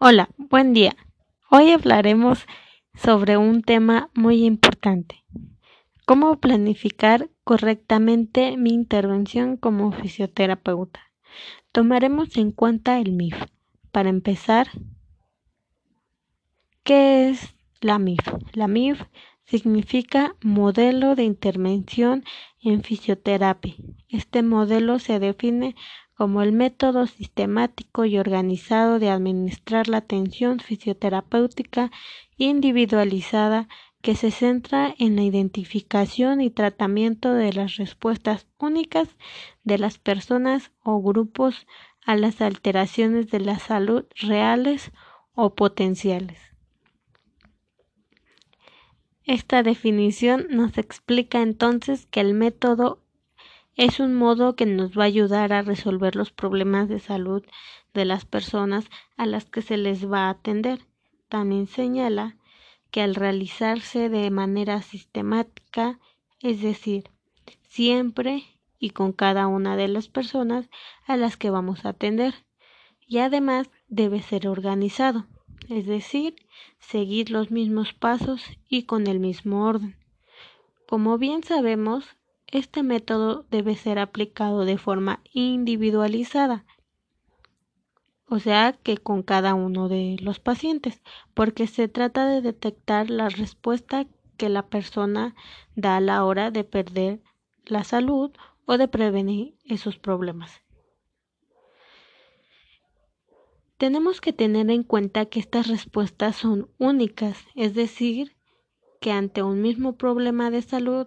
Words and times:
Hola, 0.00 0.28
buen 0.36 0.74
día. 0.74 0.94
Hoy 1.50 1.72
hablaremos 1.72 2.46
sobre 2.94 3.36
un 3.36 3.62
tema 3.62 4.10
muy 4.14 4.44
importante. 4.44 5.24
Cómo 6.06 6.38
planificar 6.38 7.28
correctamente 7.42 8.56
mi 8.56 8.70
intervención 8.70 9.56
como 9.56 9.90
fisioterapeuta. 9.90 11.00
Tomaremos 11.72 12.36
en 12.36 12.52
cuenta 12.52 13.00
el 13.00 13.10
MIF. 13.10 13.34
Para 13.90 14.08
empezar, 14.08 14.68
¿qué 16.84 17.30
es 17.30 17.56
la 17.80 17.98
MIF? 17.98 18.20
La 18.52 18.68
MIF 18.68 19.02
significa 19.46 20.36
modelo 20.40 21.16
de 21.16 21.24
intervención 21.24 22.22
en 22.62 22.84
fisioterapia. 22.84 23.74
Este 24.08 24.44
modelo 24.44 25.00
se 25.00 25.18
define 25.18 25.74
como 26.18 26.42
el 26.42 26.50
método 26.50 27.06
sistemático 27.06 28.04
y 28.04 28.18
organizado 28.18 28.98
de 28.98 29.08
administrar 29.08 29.86
la 29.86 29.98
atención 29.98 30.58
fisioterapéutica 30.58 31.92
individualizada 32.36 33.68
que 34.02 34.16
se 34.16 34.32
centra 34.32 34.92
en 34.98 35.14
la 35.14 35.22
identificación 35.22 36.40
y 36.40 36.50
tratamiento 36.50 37.32
de 37.34 37.52
las 37.52 37.76
respuestas 37.76 38.48
únicas 38.58 39.08
de 39.62 39.78
las 39.78 39.98
personas 39.98 40.72
o 40.82 41.00
grupos 41.00 41.68
a 42.04 42.16
las 42.16 42.40
alteraciones 42.40 43.30
de 43.30 43.38
la 43.38 43.60
salud 43.60 44.04
reales 44.16 44.90
o 45.34 45.54
potenciales. 45.54 46.40
Esta 49.22 49.62
definición 49.62 50.48
nos 50.50 50.78
explica 50.78 51.42
entonces 51.42 52.06
que 52.06 52.18
el 52.18 52.34
método 52.34 53.04
es 53.78 54.00
un 54.00 54.16
modo 54.16 54.56
que 54.56 54.66
nos 54.66 54.98
va 54.98 55.04
a 55.04 55.06
ayudar 55.06 55.52
a 55.52 55.62
resolver 55.62 56.16
los 56.16 56.32
problemas 56.32 56.88
de 56.88 56.98
salud 56.98 57.44
de 57.94 58.04
las 58.04 58.24
personas 58.24 58.90
a 59.16 59.24
las 59.24 59.44
que 59.44 59.62
se 59.62 59.76
les 59.76 60.10
va 60.10 60.26
a 60.26 60.30
atender. 60.30 60.80
También 61.28 61.68
señala 61.68 62.36
que 62.90 63.02
al 63.02 63.14
realizarse 63.14 64.08
de 64.08 64.30
manera 64.30 64.82
sistemática, 64.82 66.00
es 66.40 66.60
decir, 66.60 67.10
siempre 67.68 68.42
y 68.80 68.90
con 68.90 69.12
cada 69.12 69.46
una 69.46 69.76
de 69.76 69.86
las 69.86 70.08
personas 70.08 70.68
a 71.06 71.16
las 71.16 71.36
que 71.36 71.50
vamos 71.50 71.84
a 71.84 71.90
atender, 71.90 72.34
y 73.06 73.18
además 73.18 73.70
debe 73.86 74.22
ser 74.22 74.48
organizado, 74.48 75.26
es 75.68 75.86
decir, 75.86 76.34
seguir 76.80 77.30
los 77.30 77.52
mismos 77.52 77.92
pasos 77.92 78.42
y 78.68 78.82
con 78.82 79.06
el 79.06 79.20
mismo 79.20 79.66
orden. 79.66 79.96
Como 80.88 81.16
bien 81.16 81.44
sabemos, 81.44 82.17
este 82.50 82.82
método 82.82 83.46
debe 83.50 83.76
ser 83.76 83.98
aplicado 83.98 84.64
de 84.64 84.78
forma 84.78 85.20
individualizada, 85.32 86.64
o 88.26 88.38
sea 88.38 88.72
que 88.72 88.98
con 88.98 89.22
cada 89.22 89.54
uno 89.54 89.88
de 89.88 90.16
los 90.20 90.38
pacientes, 90.38 91.02
porque 91.34 91.66
se 91.66 91.88
trata 91.88 92.26
de 92.26 92.42
detectar 92.42 93.10
la 93.10 93.28
respuesta 93.28 94.06
que 94.36 94.48
la 94.48 94.66
persona 94.68 95.34
da 95.76 95.96
a 95.96 96.00
la 96.00 96.24
hora 96.24 96.50
de 96.50 96.64
perder 96.64 97.20
la 97.64 97.84
salud 97.84 98.30
o 98.66 98.78
de 98.78 98.88
prevenir 98.88 99.56
esos 99.64 99.98
problemas. 99.98 100.62
Tenemos 103.78 104.20
que 104.20 104.32
tener 104.32 104.70
en 104.70 104.82
cuenta 104.82 105.26
que 105.26 105.38
estas 105.38 105.68
respuestas 105.68 106.36
son 106.36 106.68
únicas, 106.78 107.38
es 107.54 107.74
decir, 107.74 108.36
que 109.00 109.12
ante 109.12 109.42
un 109.42 109.62
mismo 109.62 109.96
problema 109.96 110.50
de 110.50 110.62
salud 110.62 111.06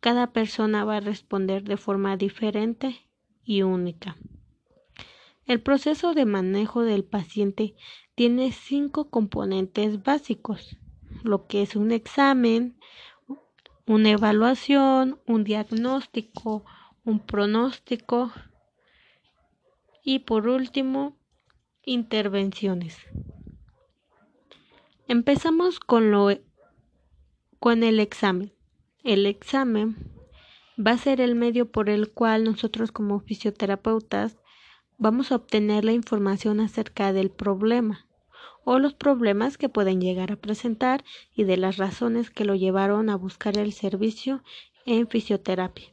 cada 0.00 0.32
persona 0.32 0.84
va 0.84 0.96
a 0.96 1.00
responder 1.00 1.62
de 1.64 1.76
forma 1.76 2.16
diferente 2.16 3.00
y 3.44 3.62
única. 3.62 4.16
El 5.46 5.60
proceso 5.60 6.14
de 6.14 6.24
manejo 6.24 6.82
del 6.82 7.04
paciente 7.04 7.74
tiene 8.14 8.52
cinco 8.52 9.10
componentes 9.10 10.02
básicos, 10.02 10.78
lo 11.22 11.46
que 11.46 11.62
es 11.62 11.76
un 11.76 11.90
examen, 11.90 12.78
una 13.86 14.10
evaluación, 14.10 15.20
un 15.26 15.44
diagnóstico, 15.44 16.64
un 17.04 17.18
pronóstico 17.18 18.30
y 20.04 20.20
por 20.20 20.48
último, 20.48 21.16
intervenciones. 21.84 22.96
Empezamos 25.08 25.80
con, 25.80 26.12
con 27.58 27.82
el 27.82 27.98
examen. 27.98 28.52
El 29.02 29.24
examen 29.24 29.96
va 30.78 30.92
a 30.92 30.98
ser 30.98 31.20
el 31.20 31.34
medio 31.34 31.70
por 31.70 31.88
el 31.88 32.10
cual 32.12 32.44
nosotros 32.44 32.92
como 32.92 33.20
fisioterapeutas 33.20 34.36
vamos 34.98 35.32
a 35.32 35.36
obtener 35.36 35.84
la 35.84 35.92
información 35.92 36.60
acerca 36.60 37.14
del 37.14 37.30
problema 37.30 38.06
o 38.64 38.78
los 38.78 38.92
problemas 38.92 39.56
que 39.56 39.70
pueden 39.70 40.02
llegar 40.02 40.32
a 40.32 40.36
presentar 40.36 41.02
y 41.34 41.44
de 41.44 41.56
las 41.56 41.78
razones 41.78 42.30
que 42.30 42.44
lo 42.44 42.54
llevaron 42.54 43.08
a 43.08 43.16
buscar 43.16 43.56
el 43.56 43.72
servicio 43.72 44.42
en 44.84 45.08
fisioterapia. 45.08 45.88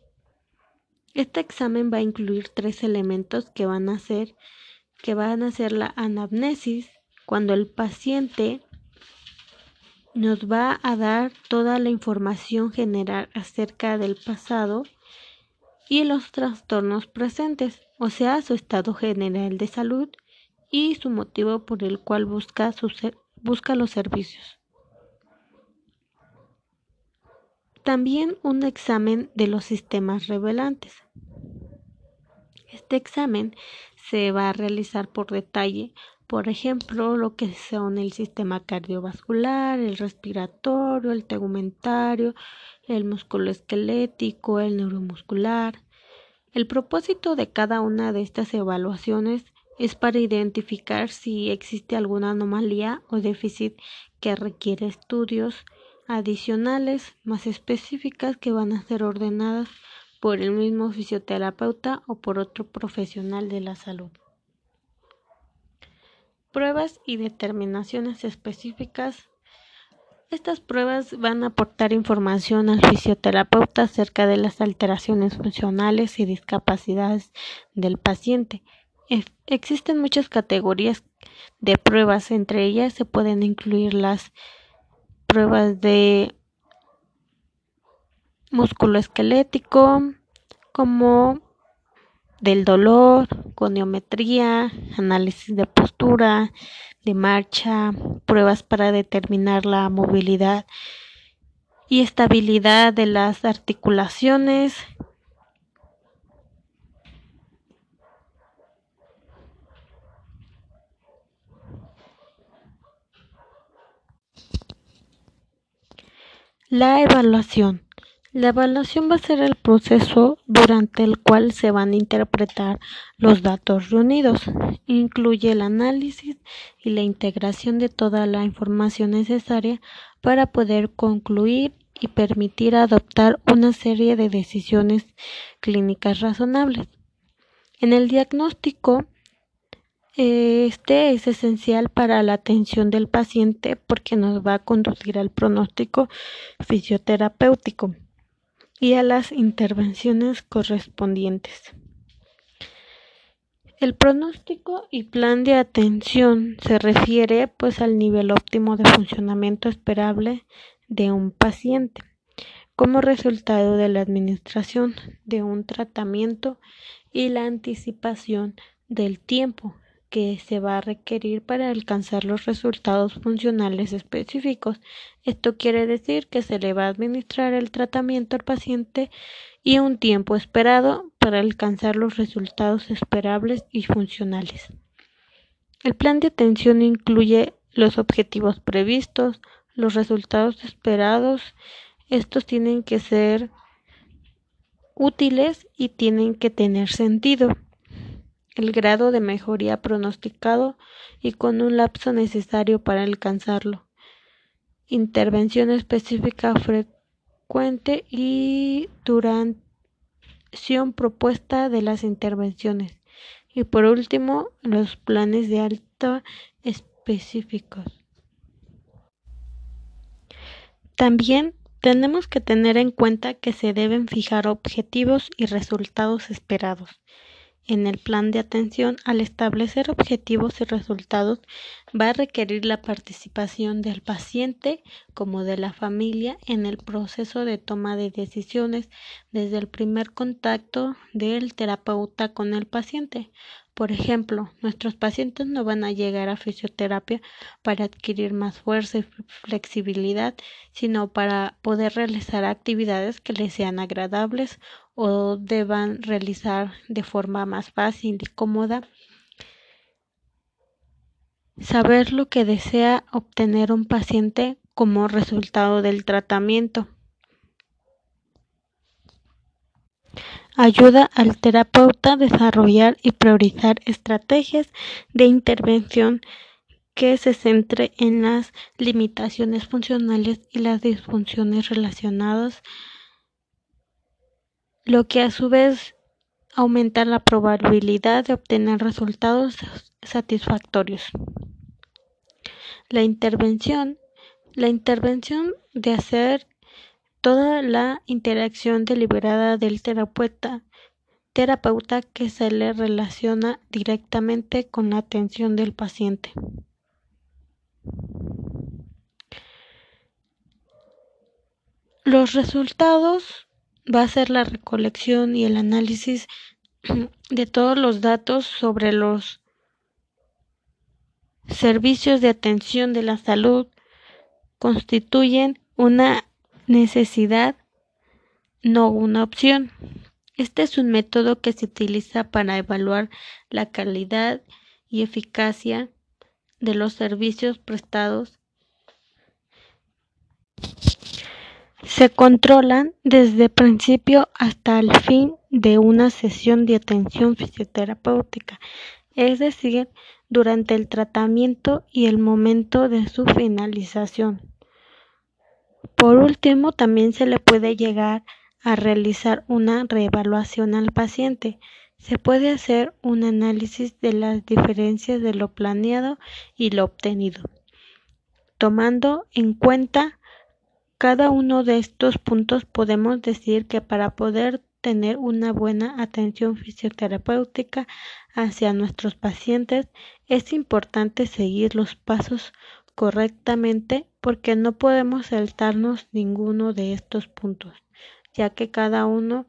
Este 1.13 1.39
examen 1.39 1.89
va 1.91 1.97
a 1.97 2.01
incluir 2.01 2.49
tres 2.49 2.83
elementos 2.83 3.49
que 3.51 3.65
van 3.65 3.87
a 3.87 3.99
ser 3.99 4.35
que 5.01 5.13
van 5.13 5.43
a 5.43 5.51
ser 5.51 5.71
la 5.71 5.93
anamnesis, 5.95 6.89
cuando 7.25 7.53
el 7.53 7.67
paciente 7.67 8.61
nos 10.17 10.51
va 10.51 10.79
a 10.81 10.95
dar 10.95 11.31
toda 11.47 11.77
la 11.77 11.89
información 11.89 12.71
general 12.71 13.29
acerca 13.35 13.99
del 13.99 14.15
pasado 14.15 14.83
y 15.87 16.05
los 16.05 16.31
trastornos 16.31 17.05
presentes, 17.05 17.81
o 17.99 18.09
sea, 18.09 18.41
su 18.41 18.55
estado 18.55 18.95
general 18.95 19.59
de 19.59 19.67
salud 19.67 20.09
y 20.71 20.95
su 20.95 21.11
motivo 21.11 21.65
por 21.65 21.83
el 21.83 21.99
cual 21.99 22.25
busca, 22.25 22.73
busca 23.35 23.75
los 23.75 23.91
servicios. 23.91 24.59
También 27.83 28.37
un 28.41 28.63
examen 28.63 29.29
de 29.35 29.45
los 29.45 29.65
sistemas 29.65 30.25
revelantes. 30.25 30.95
Este 32.73 32.95
examen 32.95 33.55
se 34.09 34.31
va 34.31 34.49
a 34.49 34.53
realizar 34.53 35.09
por 35.09 35.31
detalle 35.31 35.93
por 36.27 36.49
ejemplo, 36.49 37.15
lo 37.15 37.37
que 37.37 37.53
son 37.53 37.97
el 37.97 38.11
sistema 38.11 38.59
cardiovascular, 38.59 39.79
el 39.79 39.95
respiratorio, 39.95 41.13
el 41.13 41.23
tegumentario, 41.23 42.35
el 42.85 43.05
músculo 43.05 43.49
esquelético, 43.49 44.59
el 44.59 44.75
neuromuscular. 44.75 45.79
El 46.51 46.67
propósito 46.67 47.37
de 47.37 47.49
cada 47.49 47.79
una 47.79 48.11
de 48.11 48.21
estas 48.21 48.53
evaluaciones 48.53 49.45
es 49.79 49.95
para 49.95 50.19
identificar 50.19 51.07
si 51.09 51.49
existe 51.49 51.95
alguna 51.95 52.31
anomalía 52.31 53.01
o 53.07 53.21
déficit 53.21 53.77
que 54.19 54.35
requiere 54.35 54.87
estudios 54.87 55.65
adicionales 56.07 57.15
más 57.23 57.47
específicas 57.47 58.35
que 58.35 58.51
van 58.51 58.73
a 58.73 58.83
ser 58.83 59.03
ordenadas 59.03 59.69
por 60.19 60.41
el 60.41 60.51
mismo 60.51 60.91
fisioterapeuta 60.91 62.03
o 62.05 62.15
por 62.15 62.37
otro 62.37 62.65
profesional 62.65 63.47
de 63.47 63.61
la 63.61 63.75
salud 63.75 64.09
pruebas 66.51 66.99
y 67.05 67.17
determinaciones 67.17 68.23
específicas. 68.23 69.29
Estas 70.29 70.59
pruebas 70.59 71.17
van 71.17 71.43
a 71.43 71.47
aportar 71.47 71.93
información 71.93 72.69
al 72.69 72.81
fisioterapeuta 72.81 73.83
acerca 73.83 74.27
de 74.27 74.37
las 74.37 74.59
alteraciones 74.59 75.37
funcionales 75.37 76.19
y 76.19 76.25
discapacidades 76.25 77.31
del 77.73 77.97
paciente. 77.97 78.63
existen 79.45 80.01
muchas 80.01 80.27
categorías 80.27 81.03
de 81.59 81.77
pruebas, 81.77 82.31
entre 82.31 82.65
ellas 82.65 82.93
se 82.93 83.05
pueden 83.05 83.41
incluir 83.41 83.93
las 83.93 84.33
pruebas 85.27 85.79
de 85.79 86.35
músculo 88.51 88.99
esquelético, 88.99 90.01
como 90.73 91.46
del 92.41 92.65
dolor, 92.65 93.27
coniometría, 93.55 94.71
análisis 94.97 95.55
de 95.55 95.65
postura, 95.65 96.51
de 97.03 97.13
marcha, 97.13 97.91
pruebas 98.25 98.63
para 98.63 98.91
determinar 98.91 99.65
la 99.65 99.89
movilidad 99.89 100.65
y 101.89 102.01
estabilidad 102.01 102.93
de 102.93 103.05
las 103.05 103.45
articulaciones. 103.45 104.75
La 116.69 117.01
evaluación. 117.01 117.86
La 118.37 118.49
evaluación 118.49 119.09
va 119.09 119.15
a 119.15 119.17
ser 119.17 119.39
el 119.39 119.55
proceso 119.55 120.37
durante 120.45 121.03
el 121.03 121.17
cual 121.17 121.53
se 121.53 121.71
van 121.71 121.93
a 121.93 121.95
interpretar 121.95 122.79
los 123.17 123.41
datos 123.41 123.89
reunidos. 123.89 124.43
Incluye 124.85 125.53
el 125.53 125.61
análisis 125.63 126.37
y 126.83 126.91
la 126.91 127.01
integración 127.01 127.79
de 127.79 127.89
toda 127.89 128.27
la 128.27 128.43
información 128.43 129.09
necesaria 129.09 129.81
para 130.21 130.51
poder 130.51 130.91
concluir 130.91 131.73
y 131.99 132.09
permitir 132.09 132.75
adoptar 132.75 133.39
una 133.51 133.73
serie 133.73 134.15
de 134.15 134.29
decisiones 134.29 135.07
clínicas 135.59 136.19
razonables. 136.19 136.87
En 137.79 137.91
el 137.91 138.07
diagnóstico, 138.07 139.05
Este 140.15 141.09
es 141.11 141.25
esencial 141.25 141.89
para 141.89 142.21
la 142.21 142.33
atención 142.33 142.91
del 142.91 143.07
paciente 143.07 143.77
porque 143.77 144.15
nos 144.15 144.45
va 144.45 144.53
a 144.55 144.63
conducir 144.63 145.17
al 145.17 145.31
pronóstico 145.31 146.07
fisioterapéutico 146.59 147.95
y 148.79 148.93
a 148.93 149.03
las 149.03 149.31
intervenciones 149.31 150.41
correspondientes. 150.43 151.73
El 153.79 153.95
pronóstico 153.95 154.87
y 154.89 155.03
plan 155.03 155.43
de 155.43 155.53
atención 155.53 156.57
se 156.61 156.79
refiere 156.79 157.47
pues 157.47 157.79
al 157.79 157.99
nivel 157.99 158.31
óptimo 158.31 158.75
de 158.75 158.89
funcionamiento 158.89 159.69
esperable 159.69 160.45
de 160.87 161.11
un 161.11 161.31
paciente 161.31 162.01
como 162.75 163.01
resultado 163.01 163.75
de 163.75 163.89
la 163.89 164.01
administración 164.01 164.95
de 165.25 165.43
un 165.43 165.63
tratamiento 165.65 166.59
y 167.11 167.29
la 167.29 167.45
anticipación 167.45 168.55
del 168.87 169.19
tiempo 169.19 169.75
que 170.09 170.39
se 170.39 170.59
va 170.59 170.77
a 170.77 170.81
requerir 170.81 171.41
para 171.41 171.69
alcanzar 171.69 172.23
los 172.23 172.45
resultados 172.45 173.13
funcionales 173.13 173.93
específicos. 173.93 174.79
Esto 175.23 175.57
quiere 175.57 175.85
decir 175.85 176.27
que 176.27 176.41
se 176.41 176.59
le 176.59 176.73
va 176.73 176.85
a 176.85 176.89
administrar 176.89 177.53
el 177.53 177.71
tratamiento 177.71 178.35
al 178.35 178.43
paciente 178.43 179.11
y 179.63 179.79
un 179.79 179.97
tiempo 179.97 180.35
esperado 180.35 181.11
para 181.19 181.39
alcanzar 181.39 181.95
los 181.95 182.17
resultados 182.17 182.89
esperables 182.89 183.65
y 183.71 183.83
funcionales. 183.83 184.67
El 185.83 185.93
plan 185.93 186.19
de 186.19 186.27
atención 186.27 186.81
incluye 186.81 187.53
los 187.73 187.97
objetivos 187.97 188.59
previstos, 188.59 189.41
los 189.75 189.93
resultados 189.93 190.63
esperados. 190.63 191.41
Estos 192.09 192.45
tienen 192.45 192.81
que 192.81 192.99
ser 192.99 193.49
útiles 194.95 195.67
y 195.77 195.89
tienen 195.89 196.33
que 196.33 196.49
tener 196.49 196.89
sentido 196.89 197.55
el 198.57 198.71
grado 198.71 199.11
de 199.11 199.19
mejoría 199.19 199.81
pronosticado 199.81 200.77
y 201.21 201.33
con 201.33 201.61
un 201.61 201.77
lapso 201.77 202.13
necesario 202.13 202.79
para 202.79 203.03
alcanzarlo. 203.03 203.87
Intervención 204.87 205.69
específica 205.69 206.53
frecuente 206.55 208.05
y 208.09 208.89
duración 209.05 210.93
propuesta 210.95 211.69
de 211.69 211.81
las 211.81 212.03
intervenciones. 212.03 212.99
Y 213.53 213.63
por 213.63 213.85
último, 213.85 214.49
los 214.61 214.95
planes 214.95 215.49
de 215.49 215.59
alta 215.59 216.23
específicos. 216.63 218.05
También 220.95 221.53
tenemos 221.81 222.27
que 222.27 222.41
tener 222.41 222.77
en 222.77 222.91
cuenta 222.91 223.33
que 223.33 223.53
se 223.53 223.73
deben 223.73 224.07
fijar 224.07 224.47
objetivos 224.47 225.29
y 225.37 225.45
resultados 225.45 226.29
esperados 226.29 227.01
en 227.67 227.85
el 227.85 227.97
plan 227.97 228.31
de 228.31 228.39
atención, 228.39 228.97
al 229.03 229.19
establecer 229.21 229.91
objetivos 229.91 230.61
y 230.61 230.63
resultados, 230.63 231.39
va 231.99 232.09
a 232.09 232.13
requerir 232.13 232.65
la 232.65 232.81
participación 232.81 233.81
del 233.81 234.01
paciente 234.01 234.83
como 235.13 235.43
de 235.43 235.57
la 235.57 235.73
familia 235.73 236.37
en 236.45 236.65
el 236.65 236.77
proceso 236.77 237.43
de 237.43 237.57
toma 237.57 237.97
de 237.97 238.09
decisiones 238.09 238.89
desde 239.31 239.57
el 239.57 239.67
primer 239.67 240.11
contacto 240.11 240.95
del 241.13 241.53
terapeuta 241.53 242.33
con 242.33 242.53
el 242.53 242.67
paciente. 242.67 243.31
Por 243.73 243.91
ejemplo, 243.91 244.51
nuestros 244.61 244.95
pacientes 244.95 245.45
no 245.45 245.63
van 245.63 245.83
a 245.83 245.91
llegar 245.91 246.29
a 246.29 246.37
fisioterapia 246.37 247.21
para 247.61 247.85
adquirir 247.85 248.33
más 248.33 248.59
fuerza 248.59 248.97
y 248.97 249.05
flexibilidad, 249.43 250.33
sino 250.71 251.13
para 251.13 251.59
poder 251.61 251.93
realizar 251.93 252.43
actividades 252.43 253.21
que 253.21 253.33
les 253.33 253.53
sean 253.53 253.77
agradables 253.77 254.59
o 254.99 255.37
deban 255.37 256.01
realizar 256.01 256.73
de 256.87 257.03
forma 257.03 257.45
más 257.45 257.69
fácil 257.69 258.17
y 258.19 258.25
cómoda. 258.25 258.81
Saber 261.59 262.13
lo 262.13 262.29
que 262.29 262.45
desea 262.45 263.03
obtener 263.11 263.71
un 263.71 263.85
paciente 263.85 264.57
como 264.73 265.07
resultado 265.07 265.83
del 265.83 266.03
tratamiento. 266.03 266.87
Ayuda 270.55 271.07
al 271.13 271.37
terapeuta 271.37 272.13
a 272.13 272.17
desarrollar 272.17 272.97
y 273.03 273.11
priorizar 273.11 273.75
estrategias 273.85 274.67
de 275.13 275.25
intervención 275.25 276.21
que 276.95 277.17
se 277.17 277.35
centre 277.35 277.91
en 277.99 278.23
las 278.23 278.51
limitaciones 278.79 279.67
funcionales 279.67 280.41
y 280.51 280.57
las 280.57 280.81
disfunciones 280.81 281.69
relacionadas 281.69 282.63
lo 284.87 285.05
que 285.05 285.21
a 285.21 285.31
su 285.31 285.49
vez 285.49 285.95
aumenta 286.55 287.03
la 287.03 287.19
probabilidad 287.19 288.25
de 288.25 288.33
obtener 288.33 288.79
resultados 288.79 289.57
satisfactorios. 290.01 291.03
La 292.89 293.03
intervención, 293.03 293.99
la 294.53 294.69
intervención 294.69 295.53
de 295.73 295.93
hacer 295.93 296.47
toda 297.19 297.61
la 297.61 298.01
interacción 298.05 298.85
deliberada 298.85 299.57
del 299.57 299.81
terapeuta, 299.81 300.63
terapeuta 301.33 302.01
que 302.01 302.29
se 302.29 302.49
le 302.49 302.71
relaciona 302.71 303.59
directamente 303.69 304.69
con 304.69 304.91
la 304.91 304.99
atención 304.99 305.57
del 305.57 305.73
paciente. 305.73 306.31
Los 312.05 312.31
resultados 312.31 313.46
va 313.93 314.03
a 314.03 314.07
ser 314.07 314.29
la 314.29 314.43
recolección 314.43 315.35
y 315.35 315.45
el 315.45 315.57
análisis 315.57 316.27
de 317.29 317.45
todos 317.45 317.77
los 317.77 318.01
datos 318.01 318.45
sobre 318.45 318.91
los 318.91 319.41
servicios 321.47 322.21
de 322.21 322.29
atención 322.29 322.93
de 322.93 323.03
la 323.03 323.17
salud 323.17 323.67
constituyen 324.59 325.59
una 325.75 326.25
necesidad, 326.67 327.55
no 328.63 328.89
una 328.89 329.23
opción. 329.23 329.71
Este 330.35 330.63
es 330.63 330.77
un 330.77 330.89
método 330.89 331.39
que 331.39 331.53
se 331.53 331.65
utiliza 331.65 332.25
para 332.25 332.57
evaluar 332.57 333.09
la 333.49 333.69
calidad 333.69 334.41
y 334.89 335.01
eficacia 335.01 335.89
de 336.59 336.75
los 336.75 336.93
servicios 336.93 337.57
prestados 337.59 338.36
Se 341.83 342.09
controlan 342.09 342.95
desde 343.03 343.49
principio 343.49 344.29
hasta 344.33 344.79
el 344.79 344.91
fin 344.95 345.35
de 345.51 345.77
una 345.77 346.09
sesión 346.09 346.65
de 346.65 346.75
atención 346.75 347.35
fisioterapéutica, 347.35 348.59
es 349.13 349.37
decir, 349.39 349.87
durante 350.27 350.73
el 350.73 350.87
tratamiento 350.87 351.85
y 351.91 352.07
el 352.07 352.17
momento 352.17 352.89
de 352.89 353.07
su 353.07 353.25
finalización. 353.25 354.41
Por 355.95 356.17
último, 356.17 356.71
también 356.71 357.13
se 357.13 357.27
le 357.27 357.39
puede 357.39 357.75
llegar 357.75 358.23
a 358.63 358.75
realizar 358.75 359.45
una 359.47 359.85
reevaluación 359.87 360.73
al 360.73 360.91
paciente. 360.91 361.59
Se 361.99 362.17
puede 362.17 362.49
hacer 362.49 362.95
un 363.01 363.23
análisis 363.23 363.99
de 364.01 364.13
las 364.13 364.45
diferencias 364.45 365.21
de 365.21 365.33
lo 365.33 365.53
planeado 365.53 366.17
y 366.55 366.71
lo 366.71 366.85
obtenido, 366.85 367.43
tomando 368.57 369.27
en 369.31 369.53
cuenta 369.53 370.19
cada 370.97 371.29
uno 371.29 371.63
de 371.63 371.77
estos 371.77 372.17
puntos 372.17 372.65
podemos 372.65 373.21
decir 373.21 373.67
que 373.67 373.81
para 373.81 374.15
poder 374.15 374.63
tener 374.81 375.17
una 375.17 375.51
buena 375.51 376.01
atención 376.01 376.57
fisioterapéutica 376.57 377.87
hacia 378.33 378.73
nuestros 378.73 379.15
pacientes 379.15 379.87
es 380.27 380.53
importante 380.53 381.27
seguir 381.27 381.75
los 381.75 381.95
pasos 381.95 382.53
correctamente 382.95 384.07
porque 384.21 384.55
no 384.55 384.71
podemos 384.71 385.27
saltarnos 385.27 386.07
ninguno 386.11 386.73
de 386.73 386.93
estos 386.93 387.27
puntos, 387.27 387.73
ya 388.33 388.49
que 388.49 388.71
cada 388.71 389.05
uno 389.05 389.47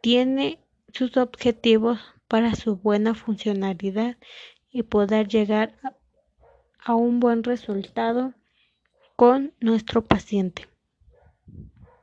tiene 0.00 0.58
sus 0.92 1.16
objetivos 1.16 2.00
para 2.26 2.54
su 2.54 2.76
buena 2.76 3.14
funcionalidad 3.14 4.16
y 4.70 4.82
poder 4.82 5.28
llegar 5.28 5.78
a 6.80 6.94
un 6.94 7.20
buen 7.20 7.44
resultado 7.44 8.34
con 9.18 9.52
nuestro 9.58 10.04
paciente. 10.04 10.68